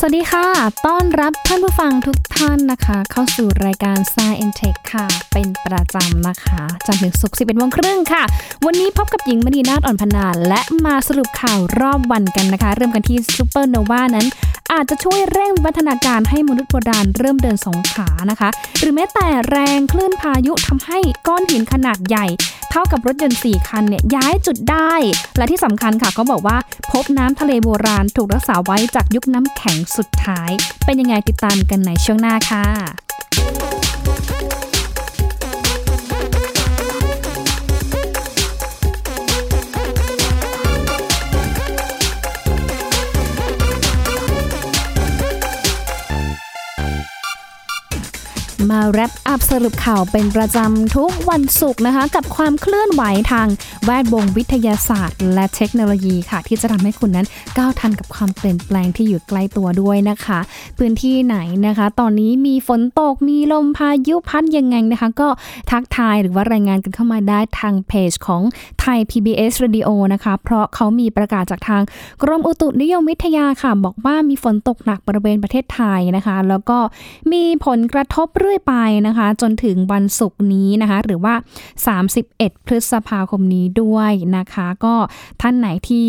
[0.00, 0.46] สวัสดีค่ะ
[0.86, 8.22] ต้อนรับท่านผู้ฟังทุกท่านนะคะ เข้าสู่รายการ Science and Tech ค่ะ เป็นประจำนะคะจันทร์ถึงศุกร์11โมงครึ่งค่ะ
[8.66, 14.26] วันนี้พบกับหญิงมณีนาฏอ่อนพนา และมาสรุปข่าวรอบวันกันนะคะ เริ่มกันที่ซูเปอร์โนวานั้น
[14.72, 18.48] อาจจะช่วยเร่งวัฒนาการให้มนุษย์โบราณเริ่มเดินสองขานะคะ
[18.80, 22.26] หรือแม้แต่แรงคลื่นพายุทำให้ก้อนหินขนาดใหญ่
[22.70, 24.92] เท่ากับรถยนต์ 4 คันเนี่ยย้ายจุดได้
[25.36, 26.56] และที่สำคัญค่ะก็บอกว่า
[26.92, 30.50] พบน้ำทะเลโบราณถูกรักษาไว้จากยุคน้ำแข็งสุดท้าย
[30.84, 32.64] เป็นยังไงติดตามกันในช่วงหน้าค่ะ
[48.70, 53.48] มาแรปอัพสรุปข่าวเป็นประจำทุกวันศุกร์นะคะ กับความเคลื่อนไหวทาง
[53.84, 57.26] แวดวงวิทยาศาสตร์ และเทคโนโลยีค่ะ ที่จะทำให้คุณนั้น
[57.58, 60.38] ก้าวทันกับความเปลี่ยนแปลงที่อยู่ใกล้ตัวด้วยนะคะ
[60.78, 65.28] พื้นที่ไหนนะคะ ตอนนี้มีฝนตกมีลมพายุพัดยังไงนะคะ ก็
[65.70, 68.42] ทักทายหรือว่ารายงานกันเข้ามาได้ทางเพจของ
[68.80, 71.82] ไทย PBS Radio นะคะ เพราะเขามีประกาศจากทาง
[72.22, 76.78] กรมอุตุนิยมวิทยาค่ะ บอกว่ามีฝนตกหนักบริเวณประเทศไทยนะคะ แล้วก็
[77.32, 78.74] มีผลกระทบเรื่องยไป
[79.06, 81.34] นะคะ จนถึงวันศุกร์นี้นะคะ หรือว่า
[82.00, 84.94] 31 พฤษภาคมนี้ด้วยนะคะ ก็
[85.42, 86.06] ท่านไหนที่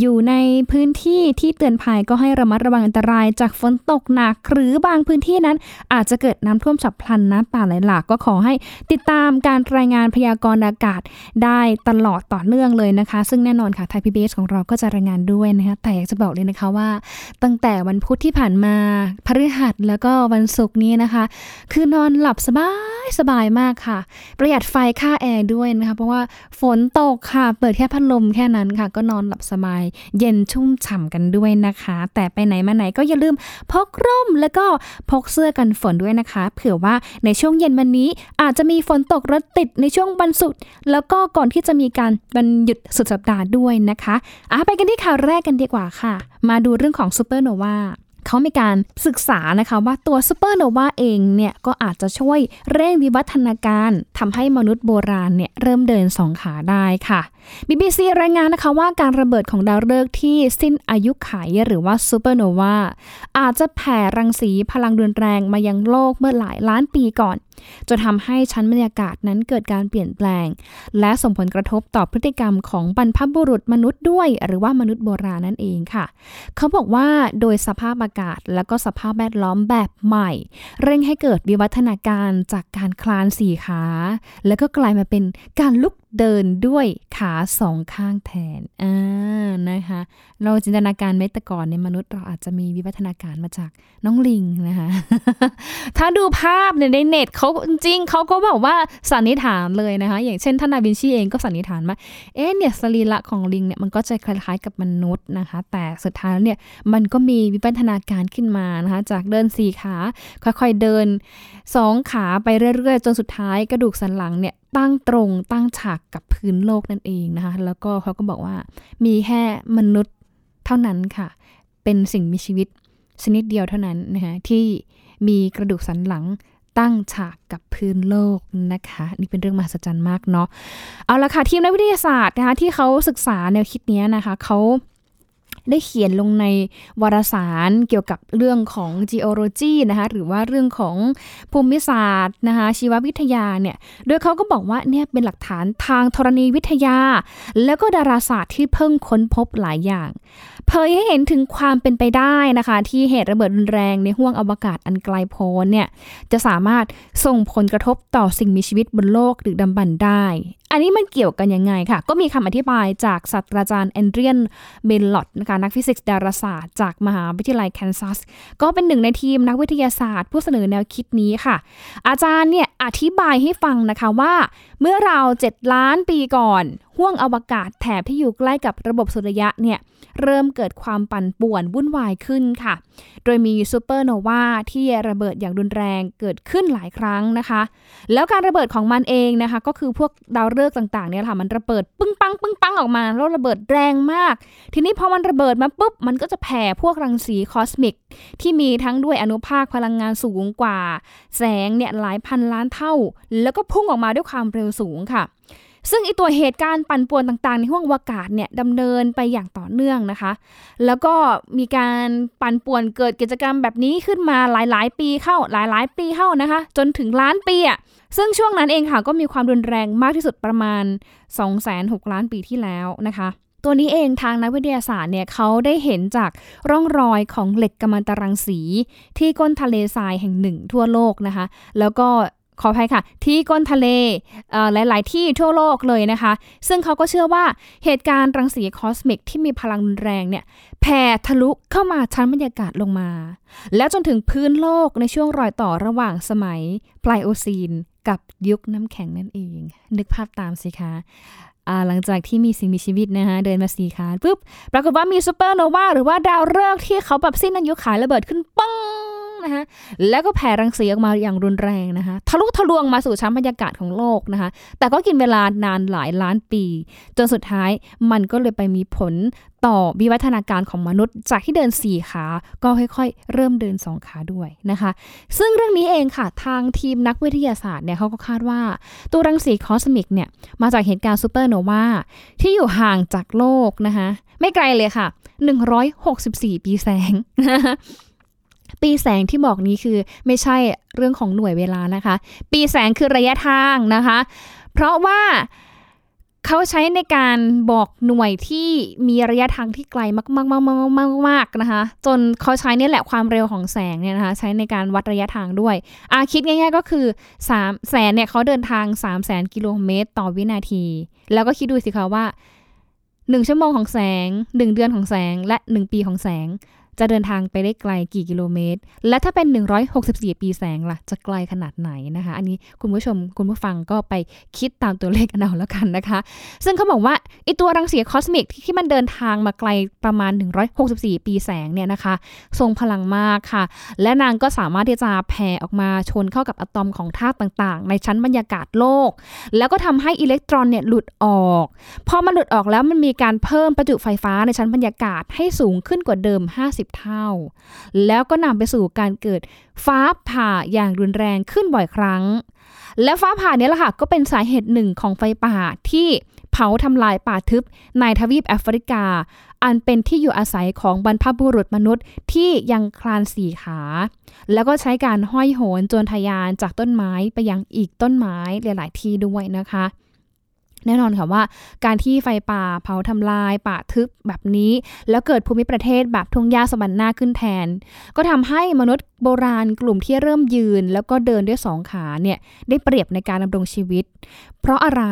[0.00, 0.34] อยู่ใน
[0.70, 5.56] พื้นที่ที่เตือนภัยก็ให้ระมัดระวังอันตรายจากฝนตกหนัก หรือบางพื้นที่นั้น
[5.92, 8.54] อาจจะเกิดน้ำท่วมฉับพลันน้ำป่าไหลหลากก็ขอให้
[8.90, 11.00] ติดตามการรายงานพยากรณ์อากาศ
[11.44, 16.88] ได้ตลอดต่อเนื่องเลยนะคะ ซึ่งแน่นอนค่ะไทยพีบีของเราก็จะรายงานด้วยนะคะแต่อยากจะบอกเลยนะคะว่า
[17.42, 18.74] ตั้งแต่วันพุธที่ผ่านมา
[19.26, 21.24] พฤหัสแล้วก็วันศุกร์นี้นะคะ
[21.72, 22.70] คืือนอนหลับสบา
[23.04, 23.98] ยสบายมากค่ะ
[24.38, 26.20] ประหยัดไฟค่าแอร์ด้วยนะคะ เพราะว่า
[26.60, 29.82] ฝนตกค่ะ เปิดแค่พัดลมแค่นั้นค่ะ ก็นอนหลับสบาย
[30.18, 33.34] เย็นชุ่มฉ่ำกันด้วยนะคะ แต่ไปไหนมาไหนก็อย่าลืม
[33.72, 34.66] พกร่มแล้วก็
[35.10, 38.08] พกเสื้อกันฝนด้วยนะคะ เผื่อว่าในช่วงเย็นวันนี้
[38.42, 40.58] อาจจะมีฝนตกรถติดในช่วงวันศุกร์
[40.90, 44.14] แล้วก็ก่อนที่จะมีการวันหยุดสุดสัปดาห์ด้วยนะคะ
[44.52, 46.14] อะไปกันที่ข่าวแรกกันดีกว่าค่ะ
[46.48, 47.76] มาดูเรื่องของซูเปอร์โนวา
[48.26, 48.76] เขามีการ
[49.06, 52.38] ศึกษานะคะว่าตัวซูเปอร์โนวาเองเนี่ยก็อาจจะช่วย
[52.72, 57.20] เร่งวิวัฒนาการ ทำให้มนุษย์โบราณเนี่ยเริ่มเดินสองขาได้ค่ะ
[57.68, 62.76] BBC รายงานนะคะว่าการระเบิดของดาวฤกษ์ที่สิ้นอายุขัยหรือว่าซูเปอร์โนวา
[63.38, 67.36] อาจจะแผ่รังสีพลังรุนแรงมายังโลกเมื่อหลายล้านปีก่อน
[67.88, 70.46] จนทำให้ชั้นบรรยากาศนั้นเกิดการเปลี่ยนแปลง
[71.00, 76.06] และส่งผลกระทบต่อพฤติกรรมของบรรพบุรุษมนุษย์ด้วย หรือว่ามนุษย์โบราณนั่นเองค่ะ
[76.56, 77.08] เขาบอกว่า
[77.40, 80.30] โดยสภาพอากาศและก็สภาพแวดล้อมแบบใหม่
[80.82, 83.82] เร่งให้เกิดวิวัฒนาการจากการคลานสี่ขา
[84.46, 85.22] แล้วก็กลายมาเป็น
[85.60, 90.00] การลุกเดินด้วยขาสองข้างแทนอ่านะคะ
[90.42, 93.70] เราจินตนาการไมตก่อนในมนุษย์เราอาจจะมีวิวัฒนาการมาจาก
[94.04, 94.88] น้องลิงนะคะ
[95.98, 97.48] ถ้าดูภาพเนี่ยในเน็ตเขา
[97.84, 98.76] จริงเขาก็บอกว่า
[99.10, 101.96] สันนิษฐานเลยนะคะ อย่างเช่นท่านนาวินชีเองก็สันนิษฐานว่า
[102.36, 106.58] เอ๊ะเนี่ยสรีระของลิงเนี่ยมันก็จะคล้ายๆกับมนุษย์นะคะ แต่สุดท้ายแล้วเนี่ย
[106.92, 109.96] มันก็มีวิวัฒนาการขึ้นมานะคะ จากเดินสี่ขา
[110.44, 111.06] ค่อยๆเดิน
[111.74, 118.56] สองขาไปเรื่อยๆ จนสุดท้ายกระดูกสันหลังเนี่ย ตั้งตรงตั้งฉากกับพื้นโลกนั่นเองนะคะ แล้วก็เขาก็บอกว่า
[119.04, 119.42] มีแค่
[119.76, 120.16] มนุษย์
[120.66, 121.28] เท่านั้นค่ะ
[121.84, 122.68] เป็นสิ่งมีชีวิต
[123.22, 124.64] ชนิดเดียวเท่านั้นนะคะที่
[125.26, 126.24] มีกระดูกสันหลัง
[126.78, 128.38] ตั้งฉากกับพื้นโลก
[128.72, 130.46] นะคะ นี่เป็นเรื่องมหัศจรรย์มากเนาะ
[131.06, 134.58] เอาละค่ะทีมนักวิทยาศาสตร์นะคะที่เขาศึกษาแนวคิดนี้นะคะเขา
[135.70, 136.46] ได้เขียนลงใน
[137.02, 140.96] วารสารเกี่ยวกับเรื่องของ geology นะคะหรือว่าเรื่องของ
[141.52, 143.76] ภูมิศาสตร์นะคะชีววิทยาเนี่ย
[144.06, 146.98] โดยเขาก็บอกว่าเนี่ยเป็นหลักฐานทางธรณีวิทยา
[147.64, 150.10] แล้วก็ดาราศาสตร์ที่เพิ่งค้นพบหลายอย่าง
[150.68, 155.86] เผยให้เห็นถึงความเป็นไปได้นะคะ ที่เหตุระเบิดรุนแรงในห้วงอวกาศอันไกลโพ้นเนี่ย
[156.32, 156.84] จะสามารถ
[157.24, 160.24] ส่งผลกระทบต่อสิ่งมีชีวิตบนโลกยุคดึกดำบรรพ์ได้
[160.72, 164.38] อันนี้มันเกี่ยวกันยังไงค่ะ ก็มีคำอธิบายจากศาสตราจารย์เอเดรียน
[164.86, 168.18] เมลอตต์นะคะนักฟิสิกส์ดาราศาสตร์จากมหาวิทยาลัยแคนซัส
[168.62, 171.56] ก็เป็นหนึ่งในทีมนักวิทยาศาสตร์ ผู้เสนอแนวคิดนี้ค่ะ
[172.08, 174.34] อาจารย์เนี่ยอธิบายให้ฟังนะคะว่า
[174.80, 176.64] เมื่อราว 7 ล้านปีก่อน
[177.00, 179.78] ห้วงอวกาศแถบที่อยู่ใกล้กับระบบสุริยะเนี่ย
[180.22, 182.74] เริ่มเกิดความปั่นป่วนวุ่นวายขึ้นค่ะ
[183.24, 184.42] โดยมีซูเปอร์โนวา
[184.72, 187.62] ที่ระเบิดอย่างรุนแรงเกิดขึ้นหลายครั้งนะคะ
[188.12, 194.34] แล้วการระเบิดของมันเองนะคะ ก็คือพวกดาวฤกษ์ต่างๆเนี่ยค่ะมันระเบิดปึ้งปังปึ้งปังออกมาแล้วระเบิดแรงมาก
[194.74, 197.94] ทีนี้พอมันระเบิดมาปุ๊บมันก็จะแผ่พวกรังสีคอสมิก
[198.40, 200.78] ที่มีทั้งด้วยอนุภาคพลังงานสูงกว่า
[201.36, 202.92] แสงเนี่ยหลายพันล้านเท่า
[203.42, 205.24] แล้วก็พุ่งออกมาด้วยความเร็วสูงค่ะ
[205.90, 210.32] ซึ่งไอตัวเหตุการณ์ปั่นป่วนต่างๆ ในห้วงอวกาศเนี่ยดำเนินไปอย่างต่อเนื่องนะคะ
[210.86, 211.14] แล้วก็
[211.58, 212.06] มีการ
[212.42, 217.78] ปั่นป่วนเกิดกิจกรรมแบบนี้ขึ้นมาหลายๆ ปีเข้าหลายๆ ปีเข้านะคะ จนถึงล้านปีอะ่ะ
[218.16, 220.84] ซึ่งช่วงนั้นเองค่ะก็มีความรุนแรงมากที่สุดประมาณ
[221.48, 223.28] 2-6ล้านปีที่แล้วนะคะ
[223.64, 226.30] ตัวนี้เองทางนักวิทยาศาสตร์เนี่ยเขาได้เห็นจาก
[226.70, 228.60] ร่องรอยของเหล็กกัมมันตรังสี
[229.18, 231.44] ที่ก้นทะเลทรายแห่งหนึ่งทั่วโลกนะคะ
[231.78, 232.08] แล้วก็
[232.60, 233.86] ขออภัยค่ะ ที่ก้นทะเล
[234.72, 236.32] หลาย ๆ ที่ทั่วโลกเลยนะคะ
[236.68, 237.44] ซึ่งเขาก็เชื่อว่า
[237.84, 240.44] เหตุการณ์รังสีคอสมิกที่มีพลังรุนแรงเนี่ย
[240.80, 243.10] แผ่ทะลุเข้ามาชั้นบรรยากาศลงมา
[243.76, 246.60] แล้วจนถึงพื้นโลกในช่วงรอยต่อระหว่างสมัย
[247.00, 247.70] ไพลโอซีน
[248.08, 249.58] กับยุคน้ำแข็งนั่นเอง
[249.96, 250.92] นึกภาพตามสิคะ
[251.86, 254.38] หลังจากที่มีสิ่งมีชีวิตนะคะเดินมาสี่ขาปุ๊บ
[254.72, 259.09] ปรากฏว่ามีซูเปอร์โนวาหรือว่าดาวฤกษ์ที่เขาแบบสิ้นอายุขัยระเบิดขึ้นปัง
[259.44, 259.62] นะคะ
[260.08, 264.48] แล้วก็แผ่รังสีออกมาอย่างรุนแรงนะคะทะลุทะลวงมาสู่ชั้นบรรยากาศของโลกนะคะ
[264.78, 266.64] แต่ก็กินเวลานานหลายล้านปี
[267.16, 267.70] จนสุดท้าย
[268.10, 269.14] มันก็เลยไปมีผล
[269.66, 272.26] ต่อวิวัฒนาการของมนุษย์ จากที่เดินสี่ขา
[272.62, 274.90] ก็ค่อยๆ เริ่มเดินสองขาด้วยนะคะ
[275.38, 278.60] ซึ่งเรื่องนี้เองค่ะ ทางทีมนักวิทยาศาสตร์เนี่ยเขาก็คาดว่า
[279.12, 280.28] ตัวรังสีคอสมิกเนี่ย
[280.62, 281.84] มาจากเหตุการณ์ซูเปอร์โนวา
[282.40, 284.08] ที่อยู่ห่างจากโลกนะคะ
[284.40, 285.06] ไม่ไกลเลยค่ะ
[285.86, 287.12] 164 ปีแสง
[288.82, 290.56] ปีแสงที่บอกนี้คือไม่ใช่
[290.96, 292.14] เรื่องของหน่วยเวลานะคะ
[292.52, 294.18] ปีแสงคือระยะทางนะคะ
[294.72, 295.20] เพราะว่า
[296.46, 297.38] เขาใช้ในการ
[297.70, 298.68] บอกหน่วยที่
[299.08, 300.44] มีระยะทางที่ไกลมา
[301.44, 305.76] กๆๆๆๆนะคะ จนเขาใช้นี่แหละความเร็วของแสงเนี่ยนะคะ ใช้ในการวัดระยะทางด้วย
[306.12, 307.06] อาคิดง่ายๆก็คือ
[307.48, 310.84] 3แสนเนี่ยเขาเดินทาง 3 0 0แสนกิโลเมตรต่อวินาที
[311.32, 312.24] แล้วก็คิดดูสิคะว่า
[312.90, 316.46] 1 ชั่วโมงของแสง 1 เดือนของแสงและ 1 ปีของแสง
[317.00, 319.46] จะเดินทางไปได้ไกลกี่กิโลเมตร และถ้าเป็น
[319.94, 324.14] 164 ปีแสงล่ะ จะไกลขนาดไหนนะคะ อันนี้คุณผู้ชมคุณผู้ฟังก็ไป
[324.58, 326.18] คิดตามตัวเลขเอาแล้วกันนะคะ
[326.64, 327.14] ซึ่งเขาบอกว่า
[327.44, 329.68] ไอตัวรังสีคอสมิกที่มันเดินทางมาไกล
[330.04, 330.32] ประมาณ
[330.78, 332.14] 164 ปีแสงเนี่ยนะคะ
[332.58, 333.64] ทรงพลังมากค่ะ
[334.02, 339.10] และนางก็สามารถที่จะแผ่ออกมาชนเข้ากับอะตอมของธาตุต่าง ๆ ในชั้นบรรยากาศโลก
[339.56, 341.66] แล้วก็ทำให้อิเล็กตรอนเนี่ยหลุดออก
[342.08, 347.26] พอมันหลุดออกแล้วมันมีการเพิ่มประจุไฟฟ้าในชั้นบรรยากาศให้สูงขึ้นกว่าเดิม 50เท่า
[348.06, 349.40] แล้วก็นำไปสู่การเกิด
[349.84, 349.98] ฟ้า
[350.28, 352.22] ผ่าอย่างรุนแรงขึ้นบ่อยครั้ง
[353.02, 355.54] และฟ้าผ่านี้แหละค่ะก็เป็นสาเหตุหนึ่งของไฟป่า
[355.90, 356.08] ที่
[356.52, 357.62] เผาทำลายป่าทึบ
[358.00, 359.04] ในทวีปแอฟริกา
[359.64, 363.80] อันเป็นที่อยู่อาศัยของบรรพบุรุษมนุษย์ที่ยังคลานสี่ขา
[364.52, 369.84] แล้วก็ใช้การห้อยโหนจนทยานจากต้นไม้ไปยังอีกต้นไม้หลาย ๆ ที่ด้วยนะคะ
[370.86, 371.42] แน่นอนค่ะว่า
[371.84, 374.72] การที่ไฟป่าเผาทำลายป่าทึบแบบนี้
[375.10, 377.66] แล้วเกิดภูมิประเทศแบบทุ่งหญ้าสวรรค์หน้าขึ้นแทน
[378.16, 382.38] ก็ทำให้มนุษย์โบราณกลุ่มที่เริ่มยืน แล้วก็เดินด้วยสองขาเนี่ย
[382.68, 384.04] ได้เปรียบในการดำรงชีวิต
[384.60, 385.04] เพราะอะไร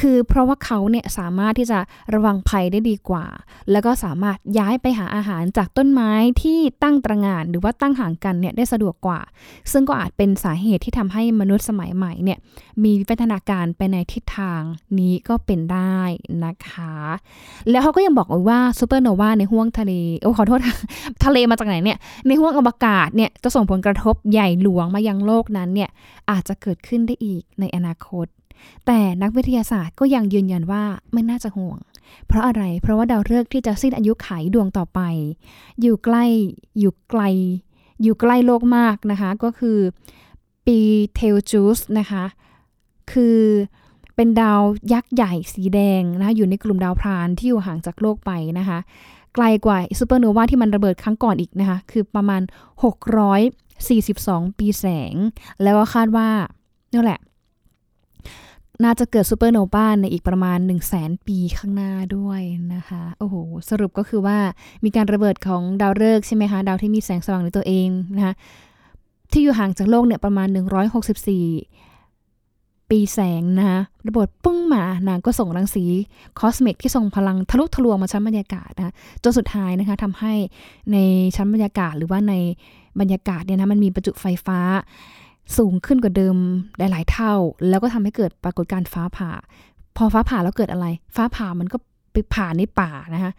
[0.00, 1.78] คือเพราะว่าเขาเนี่ยสามารถที่จะ
[2.14, 3.26] ระวังภัยได้ดีกว่า
[3.70, 6.12] แล้วก็สามารถย้ายไปหาอาหารจากต้นไม้
[6.42, 9.20] ที่ตั้งตระงานหรือว่าตั้งห่างกันเนี่ยได้สะดวกกว่า
[9.72, 12.38] ซึ่งก็อาจเป็นสาเหตุที่ทำให้มนุษย์สมัยใหม่เนี่ย
[12.82, 14.62] มีวิวัฒนาการไปในทิศทาง
[14.98, 16.00] นี้ก็เป็นได้
[16.44, 16.94] นะคะ
[17.70, 19.92] แล้วเขาก็ยังบอกว่าซูเปอร์โนวาในห้วงทะเล
[20.22, 20.60] โอ้ขอโทษ
[21.24, 25.90] ทะเลมาจากไหนเนี่ยในห้วงอวกาศเนี่ยจะส่งผลกระทบใหญ่หลวงมายังโลกนั้นเนี่ย
[26.30, 28.26] อาจจะเกิดขึ้นได้อีกในอนาคต
[28.86, 31.78] แต่นักวิทยาศาสตร์ก็ยังยืนยันว่าไม่น่าจะห่วง
[32.26, 35.00] เพราะอะไร เพราะว่าดาวฤกษ์ที่จะสิ้นอายุขัยดวงต่อไป
[35.80, 36.24] อยู่ใกล้
[36.78, 37.22] อยู่ไกล
[38.02, 39.78] อยู่ใกล้โลกมากนะคะ ก็คือ
[40.66, 40.78] บี
[41.14, 42.24] เทลจูสนะคะ
[43.12, 43.38] คือ
[44.16, 44.62] เป็นดาว
[44.92, 48.78] ยักษ์ใหญ่สีแดงนะคะอยู่ในกลุ่มดาวพรานที่อยู่ห่างจากโลกไปนะคะ
[49.34, 52.42] ไกลกว่าซูเปอร์โนวาที่มันระเบิดครั้งก่อนอีกนะคะ คือประมาณ
[53.70, 55.14] 642 ปีแสง
[55.62, 56.28] แล้วก็คาดว่า
[56.92, 57.20] นี่แหละ
[58.84, 62.40] น่าจะเกิดซูเปอร์โนวาในอีกประมาณ 1 0 0 0 0แสนปีข้างหน้าด้วย
[62.74, 63.36] นะคะ โอ้โห
[63.70, 64.38] สรุปก็คือว่า
[64.84, 68.34] มีการระเบิดของดาวฤกษ์ใช่ไหมคะ ดาวที่มีแสงสว่างในตัวเองนะคะ
[69.32, 70.58] ที่อยู่ห่างจากโลกเนี่ยประมาณ 164
[72.90, 75.84] ปีแสงนะคะระเบิดปุ้งมานางก็ส่งรังสี
[76.40, 80.34] คอสเมกที่ส่งพลังทะลุทะลวงมาชั้นบรรยากาศนะจนสุดท้ายนะคะทำให้
[80.92, 80.96] ใน
[81.36, 82.34] ชั้นบรรยากาศหรือว่าใน
[83.00, 84.58] บรรยากาศเนี่ยนะมันมีประจุไฟฟ้า
[85.56, 86.36] สูงขึ้นกว่าเดิม
[86.78, 87.34] หลาย ๆ เท่า
[87.68, 89.30] แล้วก็ทำให้เกิดปรากฏการณ์ฟ้าผ่า
[89.96, 91.76] พอฟ้าผ่าแล้วเกิดอะไร ฟ้าผ่ามันก็
[92.12, 93.32] ไปผ่าในป่านะคะ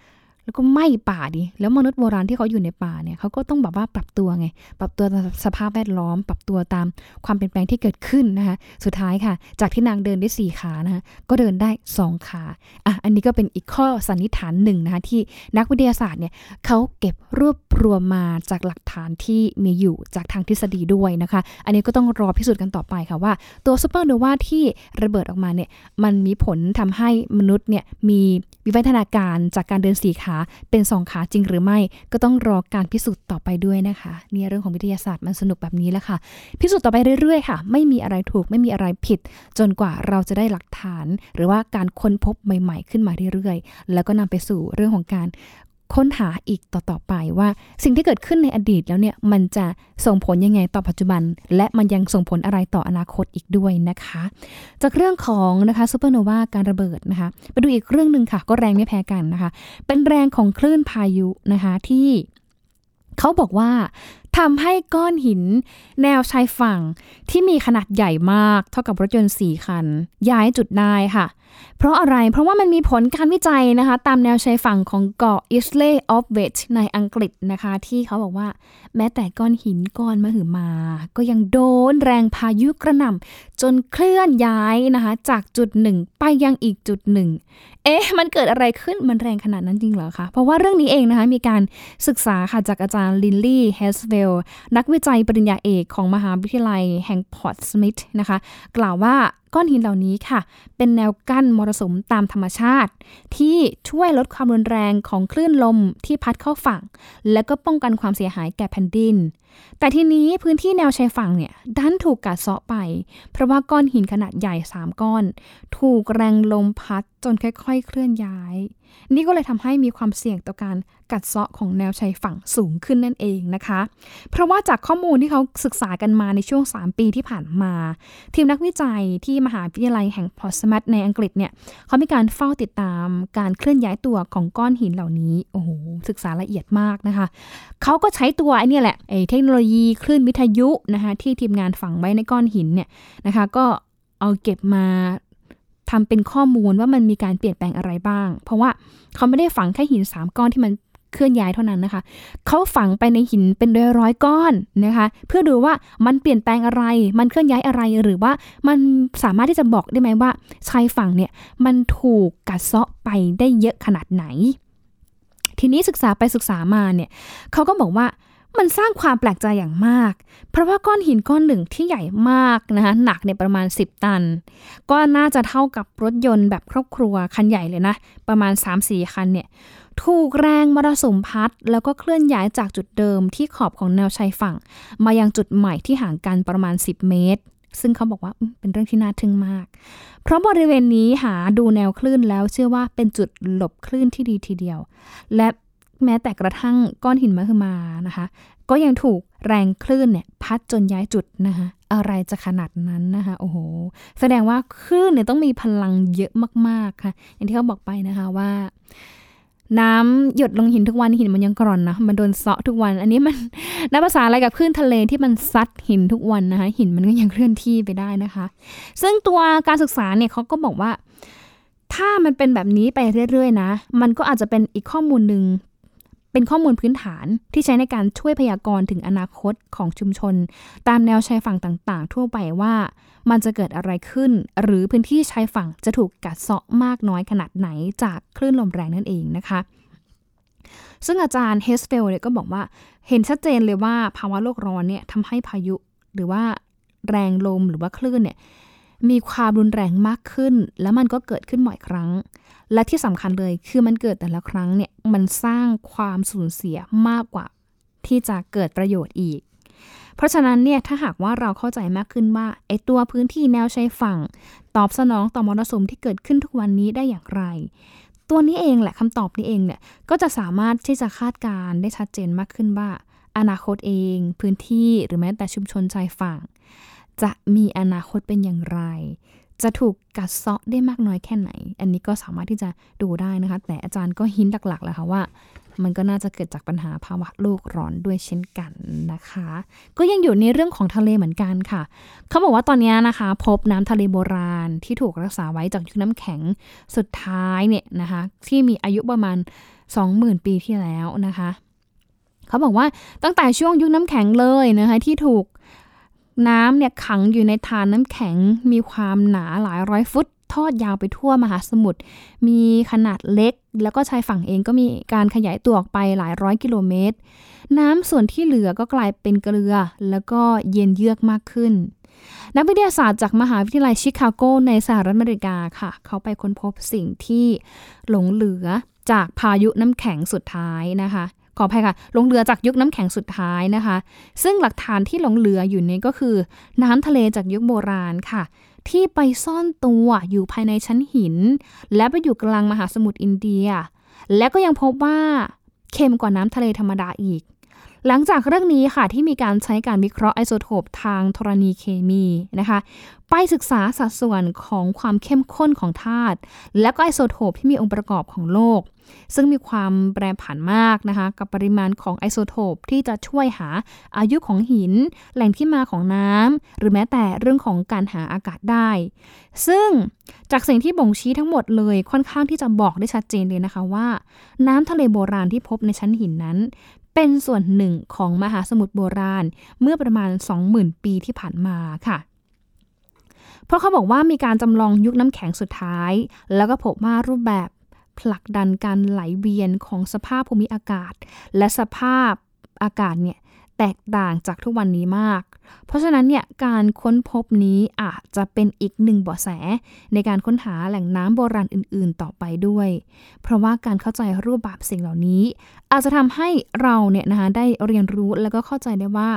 [0.52, 4.48] แล้วก็ไหม้ป่าดิแล้วมนุษย์โบราณที่เขาอยู่ในป่าเนี่ยเขาก็ต้องแบบว่าปรับตัวไง
[4.80, 6.86] ปรับตัวตามสภาพแวดล้อม ปรับตัวตาม
[7.26, 8.56] ความเปลี่ยนแปลงที่เกิดขึ้นนะคะ
[8.86, 12.44] สุดท้ายค่ะ จากที่นางเดินได้สี่ขานะคะก็เดินได้สองขา
[12.86, 15.20] อะอันนี้ก็เป็นอีกข้อสันนิษฐานหนึ่งนะคะที่
[15.58, 16.34] นักวิทยาศาสตร์เนี่ย
[16.66, 23.34] เขาเก็บรวบรวมมาจากหลักฐานที่มีอยู่จากทางทฤษฎีด้วยนะคะ อันนี้ก็ต้องรอพิสูจน์กันต่อไปค่ะว่า
[23.66, 24.64] ตัวซูเปอร์โนวาที่
[25.04, 25.70] ระเบิดออกมาเนี่ย
[26.04, 28.22] มันมีผลทำให้มนุษย์เนี่ยมี
[28.66, 30.36] วิวัฒนาการจากการเดินสี่ขา
[30.70, 31.80] เป็นสองขาจริงหรือไม่
[32.12, 36.18] ก็ต้องรอการพิสูจน์ต่อไปด้วยนะคะเนี่ยเรื่องของวิทยาศาสตร์มันสนุกแบบนี้แหละค่ะ
[36.60, 39.20] พิสูจน์ต่อไปเรื่อยๆค่ะ ไม่มีอะไรถูกไม่มีอะไรผิด
[39.60, 41.06] จนกว่าเราจะได้หลักฐาน
[41.36, 45.28] หรือว่าการค้นพบใหม่ ๆ ขึ้นมาเรื่อยๆ แล้วก็นำไปสู่เรื่องของการ
[45.96, 47.50] ค้นหาอีกต่อๆไปว่า
[47.84, 49.66] สิ่งที่เกิดขึ้นในอดีตแล้วเนี่ยมันจะ
[50.06, 51.22] ส่งผลยังไงต่อปัจจุบัน
[51.56, 54.24] และมันยังส่งผลอะไรต่ออนาคตอีกด้วยนะคะ
[54.82, 59.50] จากเรื่องของนะคะซูเปอร์โนวาการระเบิดนะคะไปดูอีกเรื่องหนึ่งค่ะ ก็แรงไม่แพ้กันนะคะ
[59.88, 62.10] เป็นแรงของคลื่นพายุนะคะที่
[63.20, 63.72] เขาบอกว่า
[64.38, 65.42] ทำให้ก้อนหิน
[66.02, 66.80] แนวชายฝั่ง
[67.30, 69.86] ที่มีขนาดใหญ่มาก เท่ากับรถยนต์สี่คัน
[70.30, 71.26] ย้ายจุดได้ค่ะ
[71.78, 78.48] เพราะอะไร เพราะว่ามันมีผลการวิจัยนะคะ ตามแนวชายฝั่งของเกาะอิสเลย์ออฟเวตในอังกฤษนะคะ ที่เขาบอกว่า
[78.96, 80.70] แม้แต่ก้อนหินก้อนมหึมา
[81.16, 81.60] ก็ยังโด
[81.92, 87.30] นแรงพายุกระหน่ำจนเคลื่อนย้ายนะคะ จากจุดหนึ่งไปยังอีกจุดหนึ่ง
[87.84, 91.62] เอ๊ะ มันเกิดอะไรขึ้นมันแรงขนาดนั้นจริงเหรอคะ เพราะว่าเรื่องนี้เองนะคะมีการ
[92.08, 94.32] ศึกษาค่ะจากอาจารย์ลินลี่เฮสเวล
[94.78, 98.38] นักวิจัยปริญญาเอกของมหาวิทยาลัยแห่งพอร์ตสมิธนะคะ
[98.78, 99.16] กล่าวว่า
[99.54, 100.40] ก้อนหินเหล่านี้ค่ะ
[100.78, 102.92] เป็นแนวกั้นมรสุมตามธรรมชาติ
[103.38, 103.58] ที่
[103.90, 106.82] ช่วยลดความรุนแรงของคลื่นลมที่พัดเข้าฝั่ง
[107.32, 109.18] และก็ป้องกันความเสียหายแก่แผ่นดิน
[109.80, 112.76] แต่ทีนี้พื้นที่แนวชายฝั่งเนี่ยดันถูกกัดเซาะไป
[113.32, 115.24] เพราะว่าก้อนหินขนาดใหญ่ 3 ก้อน
[115.78, 118.56] ถูกแรงลมพัดจนค่อย ๆ เคลื่อนย้าย
[119.14, 120.78] นี่ก็เลยทำให้มีความเสี่ยงต่อการ
[121.12, 123.80] กัดเซาะของแนวชายฝั่งสูงขึ้นนั่นเองนะคะ
[124.32, 127.74] เพราะว่าจากข้อมูลที่เขาศึกษากันมาในช่วง 3 ปีที่ผ่านมา
[128.36, 131.52] ทีมนักวิจัยที่มหาวิทยาลัยแห่งพอสมัตในอังกฤษเนี่ย
[131.88, 133.08] เขามีการเฝ้าติดตาม
[133.38, 135.70] การเคลื่อนย้ายตัวของก้อนหินเหล่านี้โอ้โห
[136.10, 137.26] ศึกษาละเอียดมากนะคะ
[137.84, 142.88] เขาก็ใช้ตัวไอ้นี่แหละไอ้เทคโนโลยีคลื่นวิทยุนะคะที่ทีมงานฝังไว้ในก้อนหินเนี่ย
[143.28, 143.66] นะคะก็
[144.20, 144.86] เอาเก็บมา
[145.92, 148.70] ทำเป็นข้อมูลว่ามันมีการเปลี่ยนแปลงอะไรบ้าง เพราะว่า
[149.16, 150.72] เขาไม่ได้ฝังแค่หินสามก้อนที่มัน
[151.14, 152.02] เคลื่อนย้ายเท่านั้นนะคะ
[152.48, 154.54] เขาฝังไปในหินเป็นร้อยร้อยก้อน
[154.86, 155.74] นะคะ เพื่อดูว่า
[156.06, 156.84] มันเปลี่ยนแปลงอะไร
[157.20, 158.32] มันเคลื่อนย้ายอะไร หรือว่า
[158.68, 158.78] มัน
[159.24, 160.30] สามารถที่จะบอกได้ไหมว่า
[160.70, 161.32] ชายฝั่งเนี่ย
[161.66, 164.26] มันถูกกัดเซาะไปได้เยอะขนาดไหน
[165.60, 167.10] ทีนี้ศึกษาไปศึกษามาเนี่ย
[167.54, 168.06] เขาก็บอกว่า
[168.58, 170.14] มันสร้างความแปลกใจอย่างมาก
[170.52, 174.22] เพราะว่าก้อนหินก้อนหนึ่งที่ใหญ่มากนะคะหนักเนี่ยประมาณ 10 ตัน
[174.92, 177.96] ก็น่าจะเท่ากับรถยนต์แบบครอบครัวคันใหญ่เลยนะ
[178.28, 178.54] ประมาณ
[178.84, 179.48] 3-4 คันเนี่ย
[180.04, 184.56] ถูกแรงมรสุมพัด แล้วก็เคลื่อนย้ายจากจุดเดิมที่ขอบของแนวชายฝั่ง
[185.06, 187.42] มายังจุดใหม่ที่ห่างกันประมาณ 10 เมตร
[187.80, 189.66] ซึ่งเขาบอกว่าเป็นเรื่องที่น่าทึ่งมาก
[190.24, 194.80] เพราะบริเวณนี้หาดูแนวคลื่นแล้วเชื่อว่าเป็นจุดหลบคลื่นที่ดีทีเดียว
[195.36, 195.48] และ
[196.06, 197.74] แม้แต่กระทั่งก้อนหินมหึมา
[198.08, 198.26] นะคะ
[198.70, 203.58] ก็ยังถูกแรงคลื่นเนี่ยพัดจนย้ายจุดนะคะอะไรจะขนาดนั้นนะคะโอ้โห
[204.20, 206.32] แสดงว่าคลื่นเนี่ยต้องมีพลังเยอะ
[206.68, 208.50] มากๆค่ะ อย่างที่เขาบอกไปนะคะว่า
[209.80, 213.36] น้ำหยดลงหินทุกวันหินมันยังกร่อนนะมันโดนเซาะทุกวัน อันนี้มัน
[213.92, 218.46] นับภาษาอะไรกับคลื่นทะเลที่มันซัดหินทุกวันนะคะ หินมันก็ยังเคลื่อนที่ไปได้นะคะ
[219.02, 220.92] ซึ่งตัวการศึกษาเนี่ยเขาก็บอกว่า
[221.94, 223.00] ถ้ามันเป็นแบบนี้ไป
[223.32, 223.70] เรื่อยๆนะ
[224.02, 225.44] มันก็อาจจะเป็นอีกข้อมูลหนึ่ง
[226.32, 230.36] เป็นข้อมูลพื้นฐานที่ใช้ในการช่วยพยากรณ์ถึงอนาคตของชุมชน
[230.88, 232.74] ตามแนวชายฝั่งต่างๆ ทั่วไปว่า
[233.30, 237.70] มันจะเกิดอะไรขึ้น หรือพื้นที่ชายฝั่งจะถูกกัดเซาะมากน้อยขนาดไหน
[238.04, 239.60] จากคลื่นลมแรงนั่นเองนะคะ
[241.06, 242.62] ซึ่งอาจารย์เฮสเฟลเนี่ยก็บอกว่า
[243.08, 245.76] เห็นชัดเจนเลยว่าภาวะโลกร้อนเนี่ยทำให้พายุ
[246.16, 246.44] หรือว่า
[247.10, 248.38] แรงลมหรือว่าคลื่นเนี่ย
[249.10, 252.10] มีความรุนแรงมากขึ้น แล้วมันก็เกิดขึ้นบ่อยครั้ง
[252.74, 256.78] และที่สำคัญเลยคือมันเกิดแต่ละครั้งเนี่ยมันสร้างความสูญเสีย
[257.08, 257.46] มากกว่า
[258.08, 259.42] ที่จะเกิดประโยชน์อีก
[260.16, 264.20] เพราะฉะนั้นเนี่ยถ้าหากว่าเราเข้าใจมากขึ้นว่าไอตัวพื้นที่แนวชายฝั่ง
[264.76, 267.44] ตอบสนองต่อมรสุมที่เกิดขึ้นทุกวันนี้ได้อย่างไร
[268.30, 269.80] ตัวนี้เองแหละคำตอบนี้เองเนี่ย
[270.10, 272.90] ก็จะสามารถที่จะคาดการได้ชัดเจนมากขึ้นว่า
[273.38, 276.40] อนาคตเอง พื้นที่หรือแม้แต่ชุมชนชายฝั่ง
[277.24, 278.82] จะมีอนาคตเป็นอย่างไร
[279.62, 282.70] จะถูกกัดเซาะได้มากน้อยแค่ไหน อันนี้ก็สามารถที่จะ
[283.02, 285.22] ดูได้นะคะ แต่อาจารย์ก็หินหลักๆแหละค่ะว่า
[285.84, 288.72] มันก็น่าจะเกิดจากปัญหาภาวะโลกร้อนด้วยเช่นกัน
[289.12, 289.48] นะคะ
[289.98, 291.82] ก็ยังอยู่ในเรื่องของทะเลเหมือนกันค่ะ
[292.30, 296.42] เขาบอกว่าตอนนี้นะคะ พบน้ำทะเลโบราณที่ถูกรักษาไว้จากยุคน้ำแข็ง
[296.96, 299.38] สุดท้ายเนี่ยนะคะ ที่มีอายุประมาณ
[299.92, 301.50] 20,000 ปีที่แล้วนะคะ
[302.48, 302.86] เขาบอกว่า
[303.24, 305.46] ตั้งแต่ช่วงยุคน้ำแข็งเลยนะคะที่ถูก
[306.48, 308.38] น้ำเนี่ยขังอยู่ในฐานน้ำแข็ง
[308.72, 312.00] มีความหนาหลายร้อยฟุต ทอดยาวไปทั่วมหาสมุทร
[312.48, 312.62] มี
[312.92, 317.18] ขนาดเล็ก แล้วก็ชายฝั่งเองก็มีการขยายตัวออกไปหลายร้อยกิโลเมตร
[317.80, 319.76] น้ำส่วนที่เหลือก็กลายเป็นเกลือ
[320.10, 321.74] แล้วก็เย็นเยือกมากขึ้น
[322.56, 327.48] นักวิทยาศาสตร์จากมหาวิทยาลัยชิคาโกในสหรัฐอเมริกาค่ะ เขาไปค้นพบสิ่งที่
[328.10, 328.66] หลงเหลือ
[329.12, 331.26] จากพายุน้ำแข็งสุดท้ายนะคะ
[331.64, 333.98] ออภัยค่ะหลงเหลือจากยุคน้ำแข็งสุดท้ายนะคะ
[334.44, 336.36] ซึ่งหลักฐานที่หลงเหลืออยู่นี้ก็คือ
[336.84, 338.44] น้ำทะเลจากยุคโบราณค่ะ
[338.90, 341.36] ที่ไปซ่อนตัวอยู่ภายในชั้นหิน
[341.96, 343.68] และไปอยู่กลางมหาสมุทรอินเดีย
[344.38, 345.20] และก็ยังพบว่า
[345.94, 347.42] เค็มกว่าน้ำทะเลธรรมดาอีก
[348.08, 352.26] หลังจากเรื่องนี้ค่ะที่มีการใช้การวิเคราะห์ไอโซโทปทางธรณีเคมี
[352.60, 352.80] นะคะ
[353.30, 356.38] ไปศึกษาสัดส่วนของความเข้มข้นของธาตุ
[356.82, 358.82] และก็ไอโซโทปที่มีองค์ประกอบของโลก
[359.36, 363.70] ซึ่งมีความแปรผันมากนะคะ กับปริมาณของไอโซโทปที่จะช่วยหา
[364.18, 364.94] อายุของหิน
[365.36, 368.90] แหล่งที่มาของน้ำหรือแม้แต่เรื่องของการหาอากาศได้
[369.68, 369.90] ซึ่ง
[370.52, 374.08] จากสิ่งที่บ่งชี้ทั้งหมดเลยค่อนข้างที่จะบอกได้ชัดเจนเลยนะคะว่า
[374.68, 376.58] น้ำทะเลโบราณที่พบในชั้นหินนั้น
[377.16, 379.46] เป็นส่วนหนึ่งของมหาสมุทรโบราณ
[379.82, 380.30] เมื่อประมาณ
[380.68, 381.78] 20,000 ปีที่ผ่านมา
[382.08, 382.18] ค่ะ
[383.66, 386.14] เพราะเขาบอกว่ามีการจำลองยุคน้ำแข็งสุดท้าย
[386.56, 387.70] แล้วก็พบว่ารูปแบบ
[388.20, 391.14] ผลักดันการไหลเวียนของสภาพภูมิอากาศ
[391.58, 392.34] และสภาพ
[392.84, 393.40] อากาศเนี่ย
[393.78, 395.44] แตกต่างจากทุกวันนี้มาก
[395.88, 399.50] เพราะฉะนั้นเนี่ยการค้นพบนี้อาจจะเป็นอีกหนึ่งเบาะแส
[400.14, 402.90] ในการค้นหาแหล่งน้ำโบราณอื่น ๆ ต่อไปด้วย
[403.42, 405.44] เพราะว่าการเข้าใจรูปแบบสิ่งเหล่านี้
[405.92, 406.50] อาจจะทำให้
[406.82, 409.30] เราเนี่ยนะคะได้เรียนรู้แล้วก็เข้าใจได้ว่า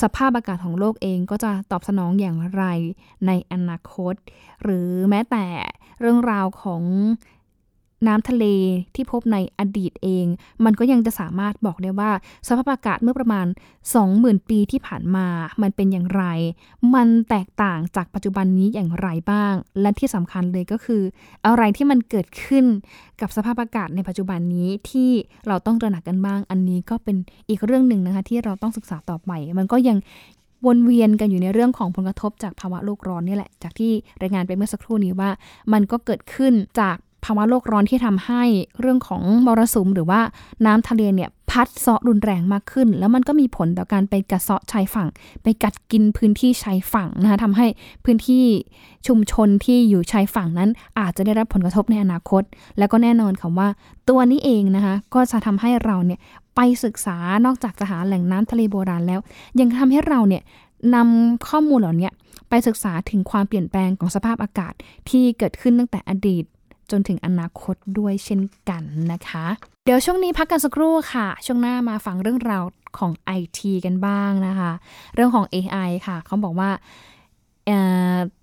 [0.00, 2.64] สภาพอากาศของโลกเองก็จะตอบสนองอย่างไร
[3.26, 4.14] ในอนาคต
[4.62, 5.46] หรือแม้แต่
[6.00, 6.82] เรื่องราวของ
[8.06, 8.44] น้ำทะเล
[8.94, 10.26] ที่พบในอดีตเอง
[10.64, 12.10] มันก็ยังจะสามารถบอกได้ว่า
[12.46, 13.46] สภาพอากาศเมื่อประมาณ
[13.96, 15.26] 20,000 ปีที่ผ่านมา
[15.62, 16.24] มันเป็นอย่างไร
[16.94, 21.02] มันแตกต่างจากปัจจุบันนี้อย่างไรบ้าง และที่สำคัญเลยก็คือ
[21.46, 22.64] อะไรที่มันเกิดขึ้น
[23.20, 25.10] กับสภาพอากาศในปัจจุบันนี้ที่
[25.46, 27.16] เราต้องตระหนักกันบ้าง อันนี้ก็เป็น
[27.48, 29.98] อีกเรื่องหนึ่งนะคะที่เราต้องศึกษาต่อไป มันก็ยัง
[30.66, 35.30] วนเวียนกันอยู่ในเรื่องของผลกระทบจากภาวะโลกร้อนนี่แหละ จากที่รายงานไปเมื่อสักครู่นี้ว่า
[35.72, 38.42] มันก็เกิดขึ้นจาก ภาวะโลกร้อนที่ทำให้
[38.80, 40.20] เรื่องของมรสุมหรือว่า
[40.66, 45.08] น้ำทะเลเนี่ยพัดเซาะรุนแรงมากขึ้น แล้วมันก็มีผลต่อการไปกัดเซาะชายฝั่ง
[45.42, 47.66] ไปกัดกินพื้นที่ชายฝั่งนะคะทำให้
[48.04, 48.44] พื้นที่
[49.06, 52.42] ชุมชนที่อยู่ชายฝั่งนั้น อาจจะได้รับผลกระทบในอนาคต
[52.78, 53.68] แล้วก็แน่นอนค่ะว่า
[54.08, 56.20] ตัวนี้เองนะคะก็จะทำให้เราเนี่ย
[56.56, 59.20] ไปศึกษานอกจากจะหาแหล่งน้ำทะเลโบราณแล้ว
[59.60, 60.42] ยังทำให้เราเนี่ย
[60.94, 62.10] นำข้อมูลเหล่านี้
[62.48, 64.72] ไปศึกษาถึงความเปลี่ยนแปลงของสภาพอากาศ
[65.08, 66.44] ที่เกิดขึ้นตั้งแต่อดีต
[66.90, 69.46] จนถึงอนาคตด้วยเช่นกันนะคะ
[69.84, 72.64] เดี๋ยวช่วงนี้พักกันสักครู่ค่ะ ช่วงหน้ามาฟังเรื่องราว
[72.98, 74.72] ของ IT กันบ้างนะคะ
[75.14, 76.70] เรื่องของ AI ค่ะเขาบอกว่า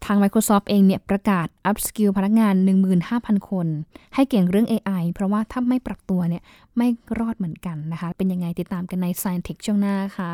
[0.05, 2.55] ทาง Microsoft เองเนี่ยประกาศ upskill พนักงาน
[3.01, 3.67] 15,000 คน
[4.15, 6.43] ให้เก่งเรื่อง AI เพราะว่าถ้าไม่ปรับตัวเนี่ย
[6.77, 6.87] ไม่
[7.19, 10.33] รอดเหมือนกันนะคะ เป็นยังไงติดตามกันใน Science Tech ช่วงหน้าค่ะ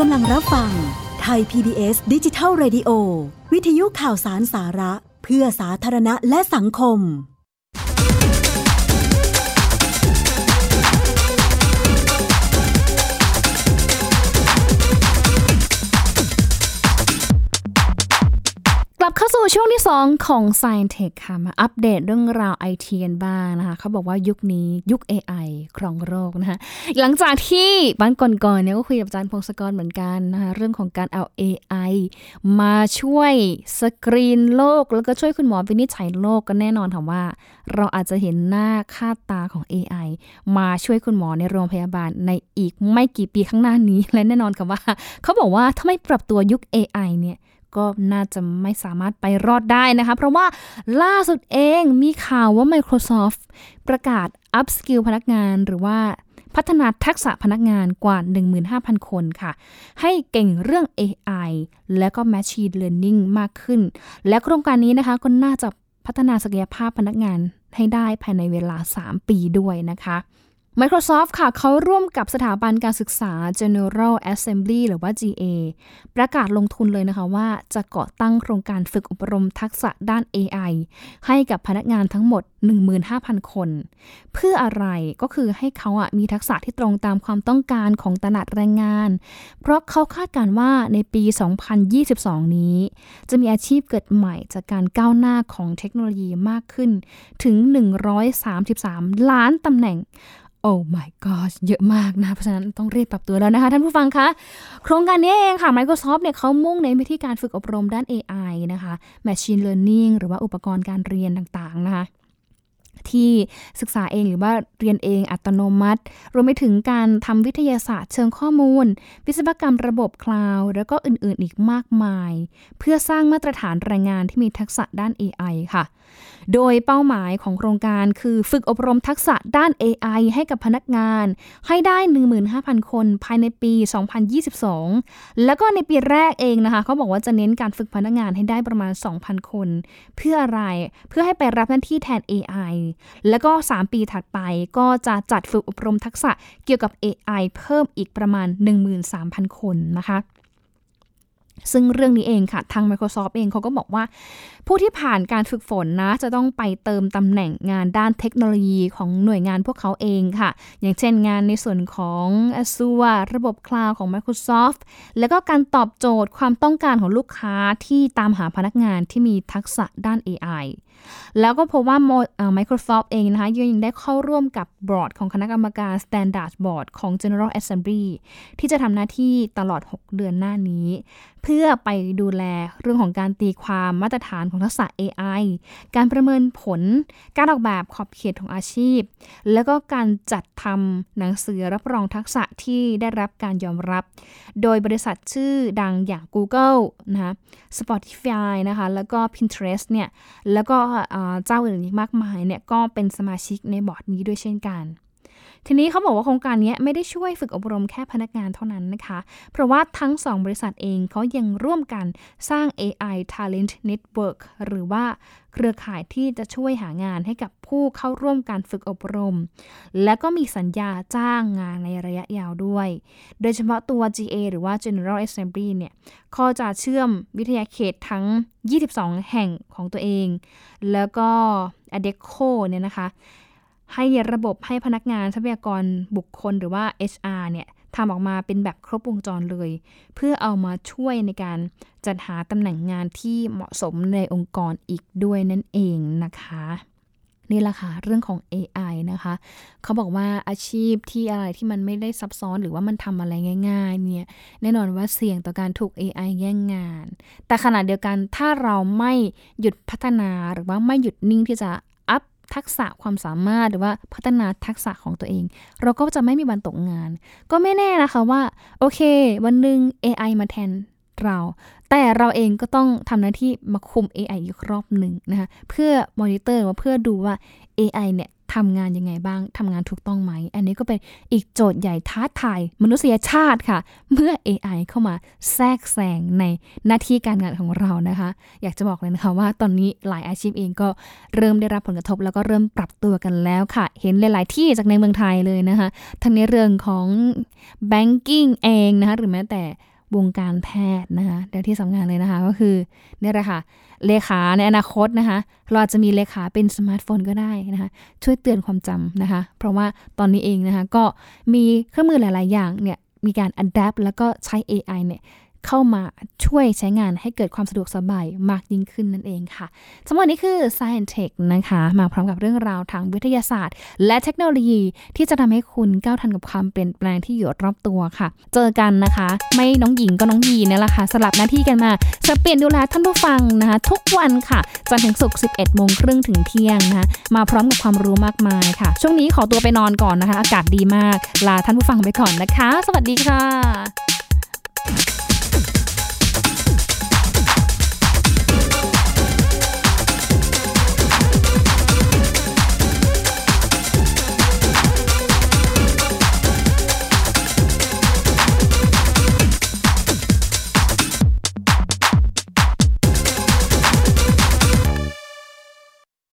[0.00, 0.72] กำลังรับฟัง
[1.20, 2.90] Thai PBS Digital Radio
[3.52, 4.92] วิทยุข่าวสารสาระ
[5.24, 6.98] เพื่อสาธารณะและสังคม
[19.08, 26.58] ลับเข้าสู่ช่วงที่ 2 ของ s c i e n Tech ค่ะ มาอัปเดตเรื่องราวไอทีกันบ้างนะคะเขาบอกว่ายุคนี้ยุค AI ครองโลกนะคะ
[27.00, 31.92] หลังจากที่บ้านก่อนๆเนี่ยก็คุยกับอาจารย์พงศกรเหมือนกันนะคะเรื่องของการเอา AI
[32.60, 33.34] มาช่วย
[33.80, 37.22] สกรีนโลกแล้วก็ช่วยคุณหมอวินิจฉัยโลกกันแน่นอนค่ะว่า
[37.74, 40.08] เราอาจจะเห็นหน้าค่าตาของ AI
[40.56, 44.80] มาช่วยคุณหมอในโรงพยาบาลในอีกไม่กี่ปีข้างหน้านี้และแน่นอนค่ะว่า
[45.22, 47.38] เขาบอกว่าถ้าไม่ปรับตัวยุค AI เนี่ย
[47.76, 50.46] ก็น่าจะไม่สามารถไปรอดได้นะคะ เพราะว่า
[51.02, 53.40] ล่าสุดเองมีข่าวว่า Microsoft
[53.88, 55.98] ประกาศ up skill พนักงานหรือว่า
[56.56, 58.18] พัฒนาทักษะพนักงานกว่า
[58.62, 59.52] 15,000 คนค่ะ
[60.00, 61.50] ให้เก่งเรื่อง AI
[61.98, 63.80] และก็ Machine Learning มากขึ้น
[64.28, 65.68] และโครงการนี้นะคะก็น่าจะ
[66.06, 67.38] พัฒนาศักยภาพพนักงาน
[67.76, 70.16] ให้ได้ภายในเวลา 3 ปีด้วยนะคะ
[70.80, 75.44] Microsoft ค่ะเขาร่วมกับสถาบันการศึกษา General Assembly หรือว่า GA
[76.16, 80.72] ประกาศลงทุนเลยนะคะว่าจะก่อตั้งโครงการฝึกอบรมทักษะด้าน AI
[81.26, 82.42] ให้กับพนักงานทั้งหมด
[82.96, 83.68] 15,000 คน
[84.34, 84.84] เพื่ออะไร
[85.22, 89.10] ก็คือให้เขาอะมีทักษะที่ตรงตามความต้องการของตลาดแรงงาน
[89.60, 91.22] เพราะเขาคาดการว่าในปี
[91.88, 92.76] 2022 นี้
[93.30, 96.90] จะมีอาชีพเกิดใหม่จากการก้าวหน้าของเทคโนโลยีมากขึ้น
[97.44, 97.56] ถึง
[98.42, 99.98] 133 ล้านตำแหน่ง
[100.66, 104.26] โอ้ my god เยอะมากนะ เพราะฉะนั้นต้องรีบปรับตัวแล้วนะคะ ท่านผู้ฟังคะ
[104.84, 108.94] โครงการนี้เองค่ะ Microsoft เนี่ยเขามุ่งในวิธีการฝึกอบรมด้าน AI นะคะ
[109.26, 112.04] Machine Learning หรือว่าอุปกรณ์การเรียนต่างๆนะคะ
[113.12, 113.30] ที่
[113.80, 116.02] ศึกษาเองหรือว่าเรียนเองอัตโนมัติ
[116.34, 118.86] รวมไปถึงการทำวิทยาศาสตร์เชิงข้อมูล
[119.26, 122.32] วิศวกรรมระบบคลาวด์แล้วก็อื่นๆอีกมากมาย
[122.78, 125.84] เพื่อสร้างมาตรฐานแรงงานที่มีทักษะด้าน AI ค่ะ
[126.54, 131.26] โดยเป้าหมายของโครงการคือฝึกอบรมทักษะด้าน AI ให้กับพนักงาน
[131.66, 131.98] ให้ได้
[132.44, 133.72] 15,000 คนภายในปี
[134.58, 139.68] 2022 แล้วก็ในปีแรกเองนะคะเขาบอกว่าจะเน้นการฝึกพนักงานให้ได้ประมาณ 2,000 คน
[140.16, 140.62] เพื่ออะไร
[141.08, 142.74] เพื่อให้ไปรับหน้าที่แทน AI
[143.28, 144.38] แล้วก็ 3 ปีถัดไป
[144.78, 146.30] ก็จะจัดฝึกอบรมทักษะ
[146.64, 148.48] เกี่ยวกับ AI เพิ่มอีกประมาณ
[149.02, 150.18] 13,000 คนนะคะ
[151.72, 154.04] ซึ่งเรื่องนี้เองค่ะ ทาง Microsoft เองเขาก็บอกว่า
[154.66, 162.26] ผู้ที่ผ่านการฝึกฝนนะ จะต้องไปเติมตำแหน่งงานด้านเทคโนโลยีของหน่วยงานพวกเขาเองค่ะ อย่างเช่นงานในส่วนของ
[162.62, 164.80] Azure ระบบคลาวด์ของ Microsoft
[165.18, 167.54] แล้วก็การตอบโจทย์ความต้องการของลูกค้า
[167.86, 170.64] ที่ตามหาพนักงานที่มีทักษะด้าน AI
[171.40, 171.96] แล้วก็พบว่า
[172.56, 178.04] Microsoft เองนะคะยังได้เข้าร่วมกับบอร์ดของคณะกรรมการ Standard Board ของ General Assembly
[178.58, 180.88] ที่จะทำหน้าที่ตลอด 6 เดือนหน้านี้
[181.42, 182.42] เพื่อไปดูแล
[182.80, 185.42] เรื่องของการตีความมาตรฐานของทักษะ AI
[185.96, 186.80] การประเมินผล
[187.36, 189.00] การออกแบบขอบเขตของอาชีพ
[189.52, 194.04] แล้วก็การจัดทำหนังสือรับรองทักษะที่ได้รับการยอมรับ
[194.62, 196.80] โดยบริษัทชื่อดังอย่าง Google
[197.12, 197.32] นะคะ
[197.78, 200.08] Spotify นะคะ แล้วก็ Pinterest เนี่ย
[200.52, 200.76] แล้วก็
[201.46, 204.84] เจ้าอื่นอีกมากมายเนี่ยก็เป็นสมาชิกในบอร์ดนี้ด้วยเช่นกัน
[205.66, 209.18] ทีนี้เขาบอกว่าโครงการนี้ไม่ได้ช่วยฝึกอบรมแค่พนักงานเท่านั้นนะคะ
[209.52, 212.06] เพราะว่าทั้งสองบริษัทเองเขายังร่วมกัน
[212.50, 215.04] สร้าง AI Talent Network หรือว่า
[215.52, 219.36] เครือข่ายที่จะช่วยหางานให้กับผู้เข้าร่วมการฝึกอบรม
[220.04, 222.88] และก็มีสัญญาจ้างงานในระยะยาวด้วย
[223.42, 225.92] โดยเฉพาะตัว GA หรือว่า General Assembly เนี่ย
[226.36, 228.24] ก็จะเชื่อมวิทยาเขตทั้ง
[228.76, 230.28] 22 แห่งของตัวเอง
[230.92, 231.30] แล้วก็
[231.96, 233.06] ADECO เนี่ยนะคะ
[233.94, 235.82] ให้ระบบให้พนักงานทรัพยากร
[236.16, 239.70] บุคคลหรือว่า HR เนี่ยทำออกมาเป็นแบบครบวงจรเลย
[240.14, 241.58] เพื่อเอามาช่วยในการ
[242.06, 246.66] จัดหาตำแหน่งงานที่เหมาะสมในองค์กรอีกด้วยนั่นเองนะคะ
[247.52, 249.34] นี่แหละค่ะเรื่องของ AI นะคะ
[249.82, 253.34] เขาบอกว่าอาชีพที่อะไรที่มันไม่ได้ซับซ้อนหรือว่ามันทำอะไร
[253.68, 254.26] ง่าย ๆ เนี่ย
[254.62, 257.06] แน่นอนว่าเสี่ยงต่อการถูก AI แย่งงาน
[257.46, 259.12] แต่ขณะเดียวกันถ้าเราไม่
[259.60, 261.70] หยุดพัฒนาหรือว่าไม่หยุดนิ่งที่จะ
[262.54, 265.44] ทักษะความสามารถหรือว่าพัฒนาทักษะของตัวเอง
[265.82, 267.10] เราก็จะไม่มีวันตกงาน
[267.50, 268.42] ก็ไม่แน่นะคะว่า
[268.80, 269.00] โอเค
[269.44, 270.70] วันหนึ่ง AI มาแทน
[271.24, 271.38] เรา
[271.90, 277.34] แต่เราเองก็ต้องทำหน้าที่มาคุม AI อีกรอบหนึ่งนะคะเพื่อมอนิเตอร์ว่าเพื่อดูว่า
[277.80, 280.98] AI เนี่ยทำงานยังไงบ้างทำงานถูกต้องไหม อันนี้ก็เป็น
[281.32, 283.78] อีกโจทย์ใหญ่ท้าทายมนุษยชาติค่ะ
[284.12, 285.14] เมื่อ AI เข้ามา
[285.52, 286.44] แทรกแซงใน
[286.86, 288.28] หน้าที่การงานของเรานะคะ
[288.62, 290.88] อยากจะบอกเลยนะคะว่าตอนนี้หลายอาชีพเองก็
[291.36, 295.88] เริ่มได้รับผลกระทบ แล้วก็เริ่มปรับตัวกันแล้วค่ะ เห็นหลาย ๆ ที่จากในเมืองไทยเลยนะคะ
[296.22, 297.06] ทั้งในเรื่องของ
[297.92, 299.62] banking เองนะคะหรือแม้แต่
[300.16, 300.68] วงการแพ
[301.02, 302.74] ทย์นะคะแต่ที่สำคัญเลยนะคะก็คือ
[303.20, 303.58] เนี่ยแหละค่ะ
[304.06, 305.38] เลขาในอนาคตนะคะ
[305.72, 307.90] เราจะมีเลขาเป็นสมาร์ทโฟนก็ได้นะคะ
[308.22, 309.86] ช่วยเตือนความจำนะคะ เพราะว่า
[310.18, 311.04] ตอนนี้เองนะคะ ก็
[311.54, 315.20] มีเครื่องมือหลาย ๆ อย่างเนี่ยมีการอัดแอปแล้วก็ใช้ AI เนี่ย
[315.66, 316.02] เข้ามา
[316.44, 319.66] ช่วยใช้งานให้เกิดความสะดวกสบายมากยิ่งขึ้นนั่นเองค่ะ
[320.08, 323.74] สำหรับนี้คือ Science Tech นะคะ มาพร้อมกับเรื่องราวทางวิทยาศาสตร์
[324.06, 324.82] และเทคโนโลยี
[325.16, 331.90] ที่จะทำให้คุณก้าวทันกับความเปลี่ยนแปลงที่อยู่รอบตัวค่ะ เจอกันนะคะ ไม่น้องหญิงก็น้องยีนี่แหละค่ะสลับหน้าที่กันมา
[332.26, 345.15] สเปลี่ยนดูแลท่านผู้ฟังนะคะ ทุกวันค่ะจันทร์ถึงศุกร์11โมงครึ่งถึงเที่ยงนะะมาพร้อมกับความรู้มากมายค่ะ ช่วงนี้ขอตัวไปนอนก่อนนะคะ อากาศดีมาก ลาท่านผู้ฟังไปก่อนนะคะ สวัสดีค่ะ